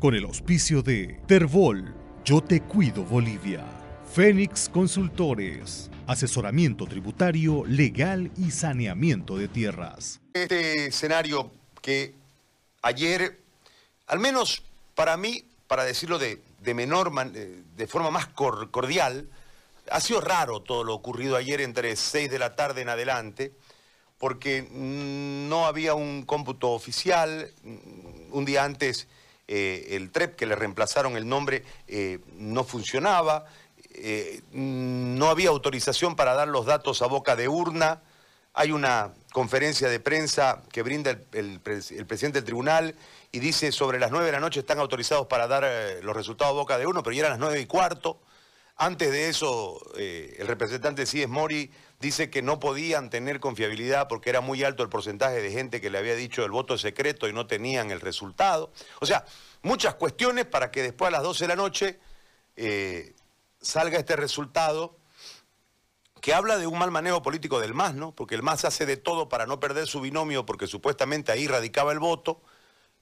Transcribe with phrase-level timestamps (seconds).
[0.00, 1.94] con el auspicio de Terbol,
[2.24, 3.62] Yo Te Cuido Bolivia,
[4.10, 10.20] Fénix Consultores, asesoramiento tributario, legal y saneamiento de tierras.
[10.32, 11.52] Este escenario
[11.82, 12.14] que
[12.80, 13.40] ayer,
[14.06, 14.62] al menos
[14.94, 16.40] para mí, para decirlo de,
[16.74, 19.28] menor, de forma más cordial,
[19.90, 23.52] ha sido raro todo lo ocurrido ayer entre 6 de la tarde en adelante,
[24.16, 27.52] porque no había un cómputo oficial,
[28.30, 29.06] un día antes
[29.52, 33.46] eh, el TREP que le reemplazaron el nombre eh, no funcionaba,
[33.94, 38.00] eh, no había autorización para dar los datos a boca de urna,
[38.54, 42.94] hay una conferencia de prensa que brinda el, presidente del tribunal
[43.32, 45.68] y dice sobre las nueve de la noche están autorizados para dar
[46.04, 48.20] los resultados a boca de urna, pero ya eran las nueve y cuarto.
[48.76, 54.40] Antes de eso, el representante Cies Mori dice que no podían tener confiabilidad porque era
[54.40, 57.46] muy alto el porcentaje de gente que le había dicho el voto secreto y no
[57.46, 58.72] tenían el resultado.
[59.00, 59.24] O sea,
[59.62, 62.00] muchas cuestiones para que después a las 12 de la noche
[62.56, 63.14] eh,
[63.60, 64.96] salga este resultado
[66.22, 68.14] que habla de un mal manejo político del MAS, ¿no?
[68.14, 71.92] Porque el MAS hace de todo para no perder su binomio porque supuestamente ahí radicaba
[71.92, 72.42] el voto,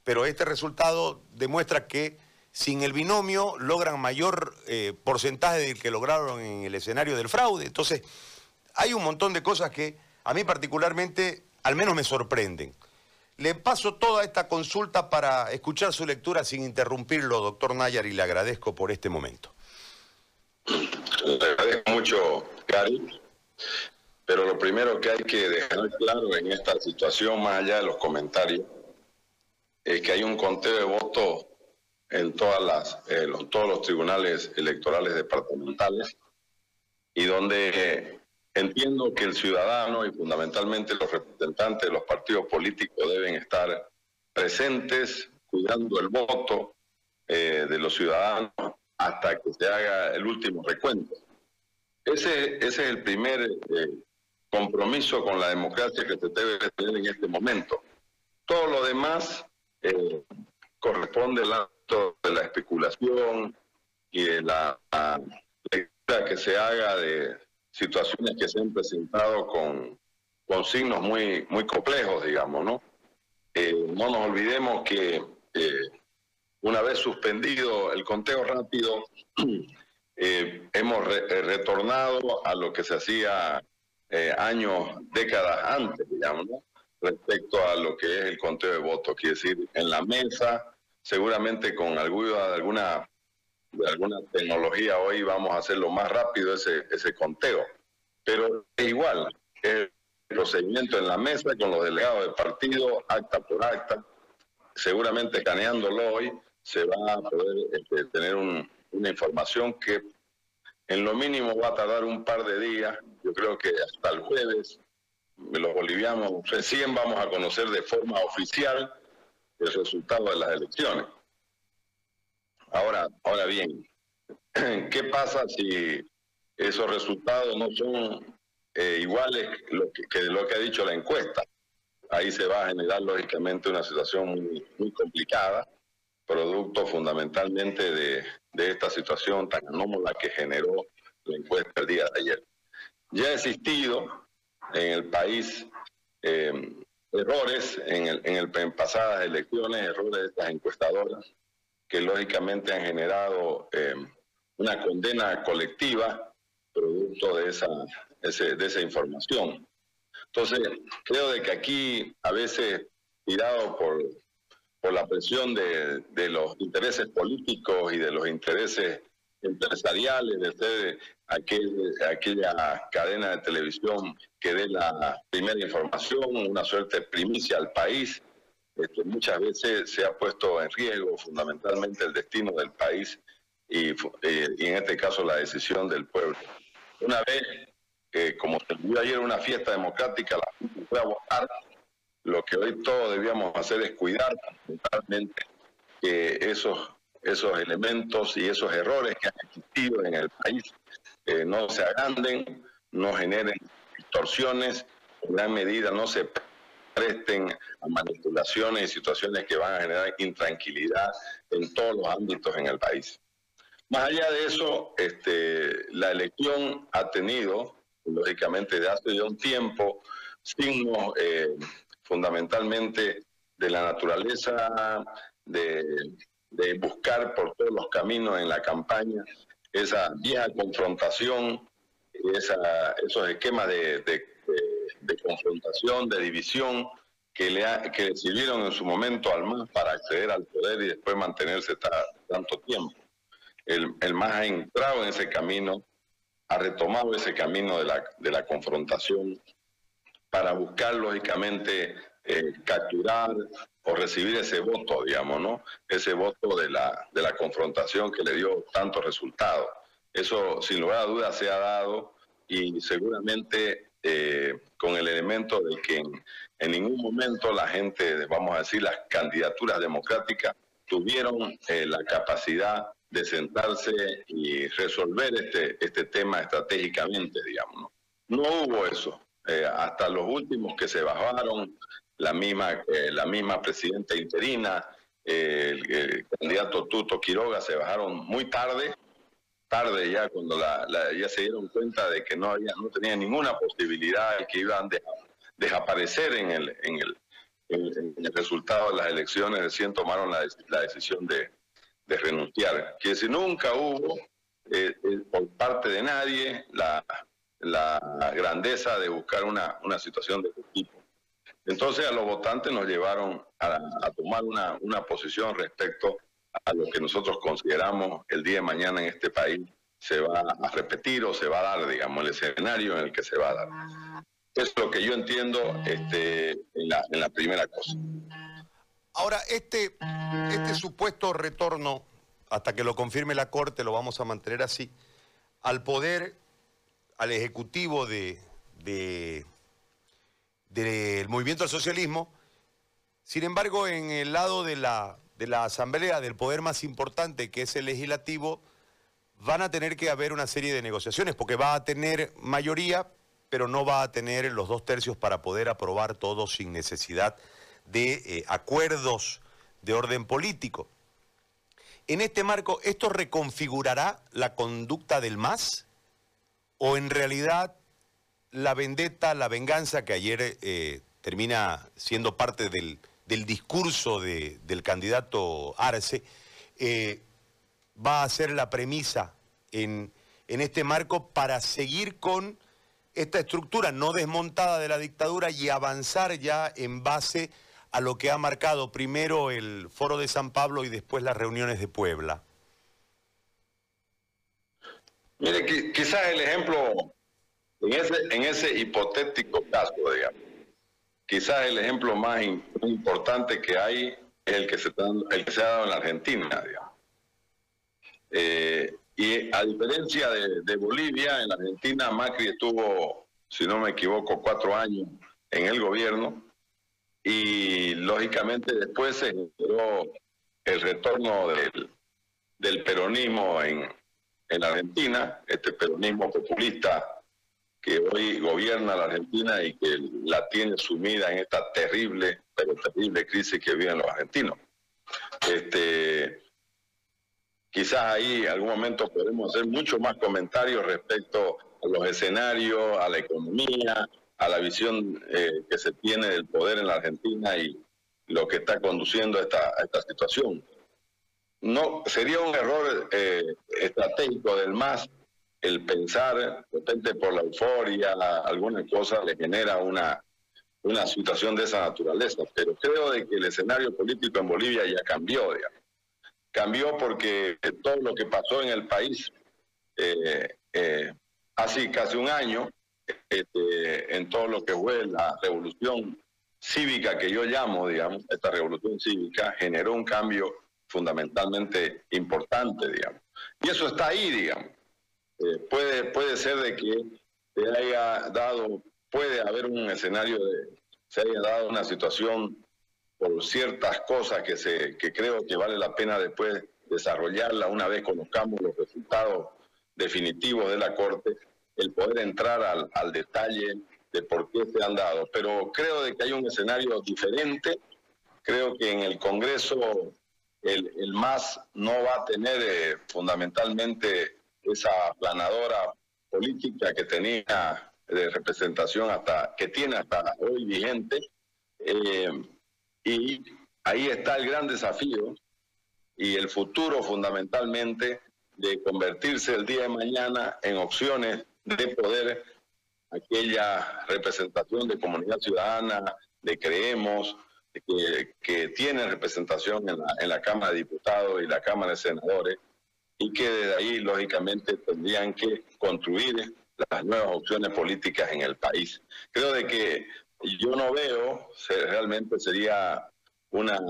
[0.04, 2.18] pero este resultado demuestra que
[2.50, 7.66] sin el binomio logran mayor eh, porcentaje del que lograron en el escenario del fraude.
[7.66, 8.02] Entonces,
[8.78, 12.74] hay un montón de cosas que a mí particularmente al menos me sorprenden.
[13.36, 18.22] Le paso toda esta consulta para escuchar su lectura sin interrumpirlo, doctor Nayar, y le
[18.22, 19.52] agradezco por este momento.
[20.66, 23.20] Le agradezco mucho, Gary,
[24.24, 27.96] pero lo primero que hay que dejar claro en esta situación, más allá de los
[27.96, 28.64] comentarios,
[29.84, 31.46] es que hay un conteo de votos
[32.10, 36.16] en todas las, eh, todos los tribunales electorales departamentales
[37.14, 38.17] y donde
[38.58, 43.88] Entiendo que el ciudadano y fundamentalmente los representantes de los partidos políticos deben estar
[44.32, 46.74] presentes, cuidando el voto
[47.28, 48.50] eh, de los ciudadanos
[48.96, 51.14] hasta que se haga el último recuento.
[52.04, 53.90] Ese, ese es el primer eh,
[54.50, 57.80] compromiso con la democracia que se debe tener en este momento.
[58.44, 59.46] Todo lo demás
[59.82, 60.24] eh,
[60.80, 63.56] corresponde al acto de la especulación
[64.10, 67.47] y de la, la que se haga de
[67.78, 69.98] situaciones que se han presentado con,
[70.46, 72.82] con signos muy, muy complejos, digamos, ¿no?
[73.54, 75.22] Eh, no nos olvidemos que
[75.54, 75.80] eh,
[76.62, 79.04] una vez suspendido el conteo rápido,
[80.16, 83.62] eh, hemos retornado a lo que se hacía
[84.38, 86.46] años, décadas antes, digamos,
[87.00, 89.14] respecto a lo que es el conteo de votos.
[89.14, 90.64] Quiere decir, en la mesa,
[91.02, 93.08] seguramente con alguna, alguna
[93.72, 97.64] de alguna tecnología hoy vamos a hacerlo más rápido ese, ese conteo.
[98.24, 99.92] Pero igual, el
[100.28, 104.04] procedimiento en la mesa con los delegados de partido, acta por acta,
[104.74, 110.02] seguramente escaneándolo hoy, se va a poder este, tener una información que
[110.88, 112.98] en lo mínimo va a tardar un par de días.
[113.22, 114.80] Yo creo que hasta el jueves
[115.36, 118.92] los bolivianos recién vamos a conocer de forma oficial
[119.58, 121.06] el resultado de las elecciones.
[122.72, 123.88] Ahora, ahora bien,
[124.90, 126.00] ¿qué pasa si
[126.56, 128.36] esos resultados no son
[128.74, 131.42] eh, iguales lo que, lo que ha dicho la encuesta?
[132.10, 134.48] Ahí se va a generar lógicamente una situación
[134.78, 135.66] muy, complicada,
[136.26, 138.24] producto fundamentalmente de,
[138.54, 140.84] esta situación tan anómala que generó
[141.24, 142.44] la encuesta el día de ayer.
[143.12, 144.26] Ya ha existido
[144.74, 145.66] en el país
[146.22, 146.52] eh,
[147.12, 151.32] errores en, el, en, el, en pasadas elecciones, errores de estas encuestadoras,
[151.88, 153.94] que lógicamente han generado eh,
[154.58, 156.32] una condena colectiva
[156.72, 157.68] producto de esa,
[158.20, 159.66] de esa información.
[160.26, 160.60] Entonces,
[161.04, 162.86] creo de que aquí a veces,
[163.24, 164.02] tirado por,
[164.80, 169.00] por la presión de, de, los intereses políticos y de los intereses
[169.42, 170.98] empresariales, de ser
[171.28, 178.22] aquel, aquella cadena de televisión que dé la primera información, una suerte primicia al país,
[178.86, 183.18] que muchas veces se ha puesto en riesgo fundamentalmente el destino del país
[183.68, 186.36] y, eh, y en este caso la decisión del pueblo.
[187.00, 187.42] Una vez
[188.10, 191.48] que, como se vio ayer una fiesta democrática, la gente fue a votar,
[192.24, 194.34] lo que hoy todos debíamos hacer es cuidar
[194.66, 195.46] fundamentalmente
[196.00, 196.90] que esos,
[197.22, 200.62] esos elementos y esos errores que han existido en el país
[201.26, 203.58] eh, no se agranden, no generen
[203.96, 204.86] distorsiones,
[205.22, 206.30] en gran medida no se
[206.98, 211.12] presten a manipulaciones y situaciones que van a generar intranquilidad
[211.50, 213.20] en todos los ámbitos en el país.
[213.90, 220.02] Más allá de eso, este, la elección ha tenido, lógicamente, de hace ya un tiempo,
[220.42, 221.56] signos eh,
[222.02, 223.22] fundamentalmente
[223.56, 225.04] de la naturaleza
[225.44, 225.84] de,
[226.50, 229.24] de buscar por todos los caminos en la campaña
[229.72, 231.68] esa vieja confrontación,
[232.34, 234.37] esa, esos esquemas de,
[235.16, 236.88] confrontación, de división,
[237.32, 241.16] que le, que sirvieron en su momento al MAS para acceder al poder y después
[241.16, 241.74] mantenerse
[242.28, 242.94] tanto tiempo.
[243.64, 245.84] El, el MAS ha entrado en ese camino,
[246.48, 249.40] ha retomado ese camino de la, de la confrontación
[250.30, 251.94] para buscar, lógicamente,
[252.24, 253.34] eh, capturar
[253.84, 255.62] o recibir ese voto, digamos, ¿no?
[255.88, 259.68] Ese voto de la, de la confrontación que le dio tantos resultados.
[260.12, 262.14] Eso, sin lugar a dudas, se ha dado
[262.46, 266.02] y seguramente eh, con el elemento de que
[266.60, 270.54] en, ningún momento la gente, vamos a decir, las candidaturas democráticas
[270.86, 273.92] tuvieron eh, la capacidad de sentarse
[274.28, 277.90] y resolver este, este tema estratégicamente, digamos.
[278.28, 279.20] No, no hubo eso.
[279.74, 281.78] hasta los últimos que se bajaron,
[282.18, 284.84] la misma, eh, la misma presidenta interina,
[285.24, 288.94] el, candidato Tuto Quiroga se bajaron muy tarde,
[289.68, 293.56] tarde ya cuando la, ya se dieron cuenta de que no había, no tenía ninguna
[293.58, 294.98] posibilidad de que iban a
[295.56, 297.16] desaparecer en el, en el,
[298.32, 301.50] resultado de las elecciones, recién tomaron la, la decisión de,
[302.06, 302.96] renunciar.
[302.98, 304.16] Que si nunca hubo
[304.70, 307.04] eh, eh, por parte de nadie la,
[308.34, 310.92] grandeza de buscar una, una situación de este tipo.
[311.66, 316.16] Entonces a los votantes nos llevaron a, tomar una, una, posición respecto
[316.64, 319.60] a lo que nosotros consideramos el día de mañana en este país
[319.98, 323.22] se va a repetir o se va a dar, digamos, el escenario en el que
[323.22, 323.68] se va a dar.
[324.54, 327.92] Es lo que yo entiendo este, en, la, en la primera cosa.
[329.14, 329.96] Ahora, este,
[330.50, 332.04] este supuesto retorno,
[332.50, 334.90] hasta que lo confirme la Corte, lo vamos a mantener así,
[335.62, 336.36] al poder,
[337.18, 338.40] al Ejecutivo de,
[338.84, 339.44] de
[340.70, 342.32] del movimiento al socialismo.
[343.24, 347.62] Sin embargo, en el lado de la, de la Asamblea, del poder más importante, que
[347.62, 348.60] es el legislativo,
[349.40, 353.06] van a tener que haber una serie de negociaciones, porque va a tener mayoría,
[353.48, 357.36] pero no va a tener los dos tercios para poder aprobar todo sin necesidad
[357.86, 359.40] de eh, acuerdos
[359.82, 360.88] de orden político.
[362.08, 365.86] En este marco, ¿esto reconfigurará la conducta del MAS?
[366.78, 367.76] ¿O en realidad
[368.50, 372.98] la vendetta, la venganza, que ayer eh, termina siendo parte del,
[373.44, 376.22] discurso del candidato Arce,
[376.78, 377.22] eh,
[378.04, 379.34] va a ser la premisa
[379.70, 380.12] en,
[380.46, 382.58] en este marco para seguir con
[383.14, 387.50] esta estructura no desmontada de la dictadura y avanzar ya en base
[387.90, 391.80] a lo que ha marcado primero el Foro de San Pablo y después las reuniones
[391.80, 392.42] de Puebla.
[395.38, 397.14] Mire, quizás el ejemplo
[397.80, 400.47] en ese, en ese hipotético caso, digamos,
[401.28, 402.42] quizás el ejemplo más,
[402.82, 406.64] importante que hay es el que se, ha dado en la Argentina.
[408.30, 414.40] Eh, y a diferencia de, Bolivia, en la Argentina Macri estuvo, si no me equivoco,
[414.40, 415.06] cuatro años
[415.50, 416.42] en el gobierno
[417.22, 420.10] y lógicamente después se generó
[420.64, 421.48] el retorno
[422.58, 423.86] del, peronismo en,
[424.48, 427.17] en Argentina, este peronismo populista
[427.80, 433.26] que hoy gobierna la Argentina y que la tiene sumida en esta terrible, pero terrible
[433.26, 434.58] crisis que viven los argentinos.
[435.48, 436.42] Este,
[437.70, 443.08] quizás ahí en algún momento podemos hacer mucho más comentarios respecto a los escenarios, a
[443.08, 444.08] la economía,
[444.38, 447.80] a la visión eh, que se tiene del poder en la Argentina y
[448.26, 450.64] lo que está conduciendo a esta, esta situación.
[451.60, 455.08] No, sería un error eh, estratégico del MAS
[455.60, 458.12] el pensar, de repente por la euforia,
[458.44, 460.22] alguna cosa le genera una,
[460.82, 462.42] una situación de esa naturaleza.
[462.54, 465.78] Pero creo de que el escenario político en Bolivia ya cambió, digamos.
[466.50, 469.30] Cambió porque todo lo que pasó en el país
[469.96, 471.12] eh, eh,
[471.56, 472.70] hace casi un año,
[473.28, 476.18] este, en todo lo que fue la revolución
[476.60, 480.52] cívica que yo llamo, digamos, esta revolución cívica generó un cambio
[480.88, 483.22] fundamentalmente importante, digamos.
[483.62, 484.77] Y eso está ahí, digamos.
[485.40, 487.04] Eh, puede, puede ser de que
[487.54, 490.78] se haya dado, puede haber un escenario de,
[491.08, 492.56] se haya dado una situación
[493.18, 498.02] por ciertas cosas que, se, que creo que vale la pena después desarrollarla una vez
[498.02, 499.48] conozcamos los resultados
[499.94, 501.36] definitivos de la Corte,
[501.76, 503.74] el poder entrar al, al detalle
[504.12, 505.28] de por qué se han dado.
[505.32, 507.78] Pero creo de que hay un escenario diferente,
[508.42, 510.12] creo que en el Congreso
[510.62, 514.37] el, el MAS no va a tener eh, fundamentalmente
[514.72, 515.92] esa planadora
[516.30, 521.18] política que tenía de representación hasta que tiene hasta hoy vigente
[521.78, 522.30] eh,
[523.04, 523.42] y
[523.84, 525.34] ahí está el gran desafío
[526.16, 528.20] y el futuro fundamentalmente
[528.56, 532.42] de convertirse el día de mañana en opciones de poder
[533.10, 537.36] aquella representación de comunidad ciudadana, de creemos,
[537.72, 541.96] que, que tienen representación en la, en la Cámara de Diputados y la Cámara de
[541.96, 542.56] Senadores,
[543.18, 546.54] y que desde ahí, lógicamente, tendrían que construir
[546.90, 549.02] las nuevas opciones políticas en el país.
[549.32, 550.06] Creo de que
[550.58, 553.08] yo no veo, realmente sería
[553.50, 553.80] una,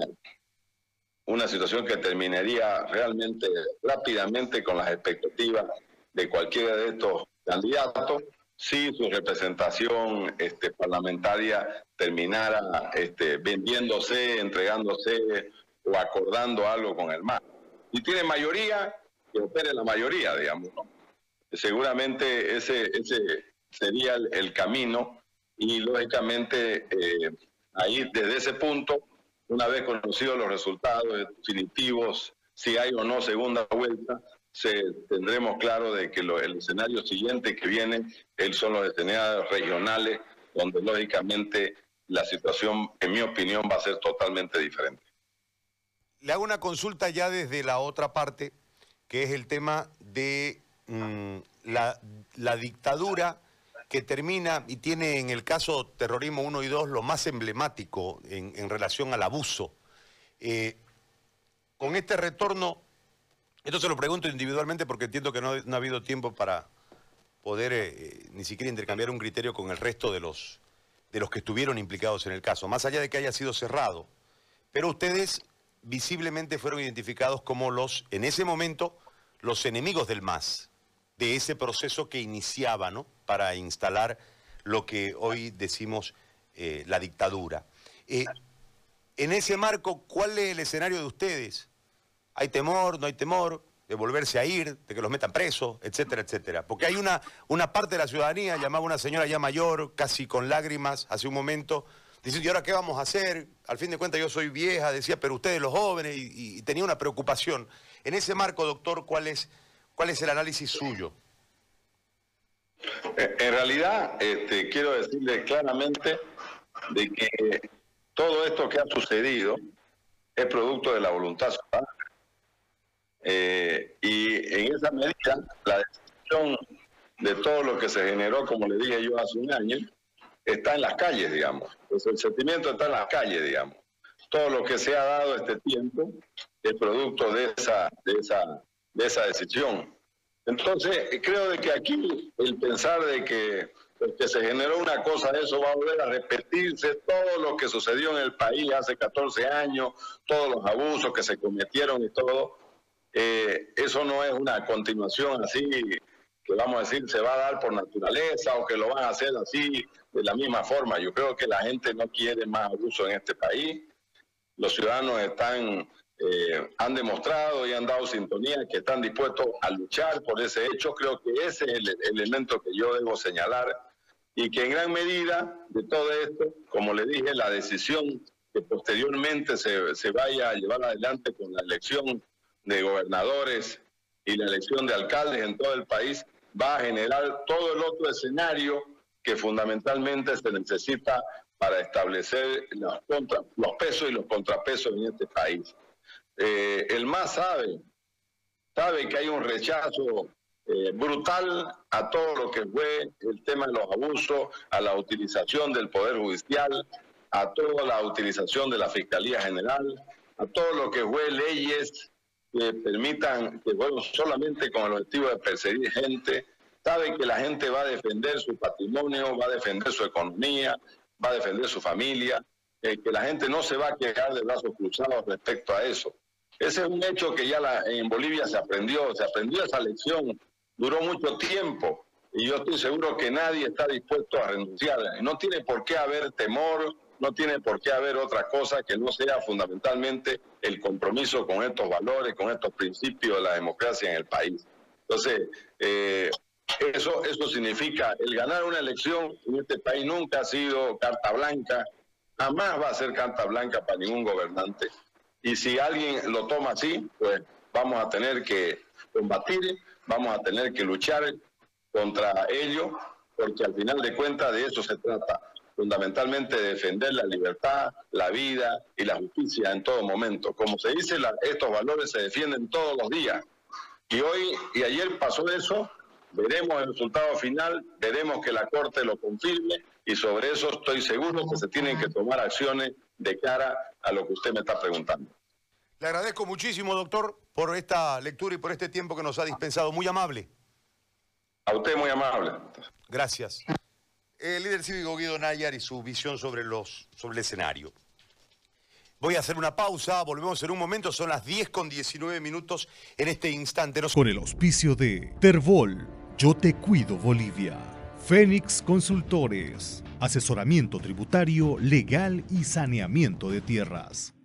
[1.26, 3.46] una situación que terminaría realmente
[3.82, 5.66] rápidamente con las expectativas
[6.14, 8.22] de cualquiera de estos candidatos
[8.56, 15.52] si su representación este, parlamentaria terminara este, vendiéndose, entregándose
[15.84, 17.40] o acordando algo con el MAS.
[17.92, 18.94] Si tiene mayoría,
[19.32, 20.70] que opere la mayoría, digamos.
[21.52, 25.22] Seguramente ese, ese sería el, camino
[25.56, 27.30] y lógicamente eh,
[27.74, 28.98] ahí desde ese punto,
[29.48, 34.20] una vez conocidos los resultados definitivos, si hay o no segunda vuelta,
[35.08, 38.06] tendremos claro de que el escenario siguiente que viene
[38.52, 40.20] son los escenarios regionales,
[40.54, 41.74] donde lógicamente
[42.08, 45.02] la situación, en mi opinión, va a ser totalmente diferente.
[46.20, 48.52] Le hago una consulta ya desde la otra parte,
[49.08, 51.98] que es el tema de mm, la,
[52.56, 53.40] dictadura
[53.88, 58.68] que termina y tiene en el caso terrorismo 1 y 2 lo más emblemático en,
[58.68, 59.74] relación al abuso.
[60.40, 60.76] Eh,
[61.78, 62.82] con este retorno
[63.68, 66.68] esto se lo pregunto individualmente porque entiendo que no, ha habido tiempo para
[67.42, 70.60] poder eh, eh, ni siquiera intercambiar un criterio con el resto de los,
[71.12, 74.08] de los que estuvieron implicados en el caso, más allá de que haya sido cerrado.
[74.72, 75.42] Pero ustedes
[75.88, 78.98] visiblemente fueron identificados como los, en ese momento,
[79.40, 80.70] los enemigos del MAS,
[81.16, 83.06] de ese proceso que iniciaba, ¿no?
[83.26, 84.18] Para instalar
[84.64, 86.14] lo que hoy decimos
[86.54, 87.66] eh, la dictadura.
[88.06, 91.68] en ese marco, ¿cuál es el escenario de ustedes?
[92.38, 96.22] hay temor, no hay temor de volverse a ir, de que los metan presos, etcétera,
[96.22, 96.66] etcétera.
[96.66, 100.48] Porque hay una, una parte de la ciudadanía, llamaba una señora ya mayor, casi con
[100.48, 101.84] lágrimas, hace un momento,
[102.22, 103.48] diciendo, ¿y ahora qué vamos a hacer?
[103.66, 106.98] Al fin de cuentas yo soy vieja, decía, pero ustedes los jóvenes, y, tenía una
[106.98, 107.68] preocupación.
[108.04, 109.48] En ese marco, doctor, ¿cuál es,
[109.94, 111.12] cuál es el análisis suyo?
[113.16, 116.18] Eh, en realidad, este, quiero decirle claramente
[116.90, 117.60] de que
[118.14, 119.56] todo esto que ha sucedido
[120.34, 121.88] es producto de la voluntad ciudadana.
[123.22, 126.56] Eh, y en esa medida, la decisión
[127.18, 129.78] de todo lo que se generó, como le dije yo hace un año,
[130.52, 131.76] está en las calles, digamos.
[131.88, 133.76] Pues el sentimiento está en las calles, digamos.
[134.30, 136.12] Todo lo que se ha dado este tiempo
[136.62, 138.62] es producto de esa, de esa,
[138.92, 139.94] de esa decisión.
[140.46, 145.30] Entonces, creo de que aquí el pensar de que, pues, que se generó una cosa,
[145.30, 149.46] eso va a volver a repetirse, todo lo que sucedió en el país hace 14
[149.46, 149.92] años,
[150.26, 152.58] todos los abusos que se cometieron y todo,
[153.12, 155.68] eh, eso no es una continuación así
[156.44, 159.08] que vamos a decir se va a dar por naturaleza o que lo van a
[159.08, 160.98] hacer así de la misma forma.
[160.98, 163.82] Yo creo que la gente no quiere más abuso en este país.
[164.56, 165.88] Los ciudadanos están,
[166.18, 170.92] eh, han demostrado y han dado sintonía que están dispuestos a luchar por ese hecho.
[170.94, 173.76] Creo que ese es el elemento que yo debo señalar
[174.34, 178.24] y que en gran medida de todo esto, como le dije, la decisión
[178.54, 182.22] que posteriormente se, se vaya a llevar adelante con la elección
[182.64, 183.80] de gobernadores
[184.24, 186.24] y la elección de alcaldes en todo el país
[186.60, 188.82] va a generar todo el otro escenario
[189.28, 191.22] que fundamentalmente se necesita
[191.58, 192.98] para establecer los,
[193.78, 195.76] pesos y los contrapesos en este país.
[196.38, 197.78] Eh, el MAS sabe,
[198.74, 200.30] sabe que hay un rechazo
[200.64, 205.74] eh, brutal a todo lo que fue el tema de los abusos, a la utilización
[205.74, 206.86] del Poder Judicial,
[207.30, 209.84] a toda la utilización de la Fiscalía General,
[210.38, 212.10] a todo lo que fue leyes
[212.50, 216.46] que permitan que bueno, solamente con el objetivo de perseguir gente,
[216.84, 220.76] saben que la gente va a defender su patrimonio, va a defender su economía,
[221.24, 222.44] va a defender su familia,
[222.82, 226.14] eh, que la gente no se va a quedar de brazos cruzados respecto a eso.
[226.58, 230.38] Ese es un hecho que ya la, en Bolivia se aprendió, se aprendió esa lección,
[230.76, 234.98] duró mucho tiempo y yo estoy seguro que nadie está dispuesto a renunciar.
[235.22, 239.10] No tiene por qué haber temor, no tiene por qué haber otra cosa que no
[239.12, 244.26] sea fundamentalmente el compromiso con estos valores, con estos principios de la democracia en el
[244.26, 244.66] país.
[245.08, 246.30] Entonces, eh,
[246.92, 251.84] eso, eso significa, el ganar una elección en este país nunca ha sido carta blanca,
[252.38, 254.88] jamás va a ser carta blanca para ningún gobernante.
[255.42, 258.80] Y si alguien lo toma así, pues vamos a tener que
[259.12, 261.34] combatir, vamos a tener que luchar
[261.92, 262.96] contra ello,
[263.36, 265.40] porque al final de cuentas de eso se trata
[265.78, 270.52] fundamentalmente defender la libertad, la vida y la justicia en todo momento.
[270.52, 273.44] Como se dice, estos valores se defienden todos los días.
[274.08, 275.88] Y hoy y ayer pasó eso,
[276.32, 281.44] veremos el resultado final, veremos que la Corte lo confirme y sobre eso estoy seguro
[281.50, 285.30] que se tienen que tomar acciones de cara a lo que usted me está preguntando.
[286.00, 289.90] Le agradezco muchísimo, doctor, por esta lectura y por este tiempo que nos ha dispensado.
[289.90, 290.48] Muy amable.
[291.64, 292.52] A usted muy amable.
[293.08, 293.64] Gracias.
[294.38, 297.92] El líder cívico Guido Nayar y su visión sobre, los, sobre el escenario.
[299.20, 302.88] Voy a hacer una pausa, volvemos en un momento, son las 10 con 19 minutos
[303.16, 304.00] en este instante.
[304.14, 306.08] Con el auspicio de Terbol,
[306.38, 307.76] Yo Te Cuido Bolivia,
[308.24, 314.37] Fénix Consultores, asesoramiento tributario, legal y saneamiento de tierras.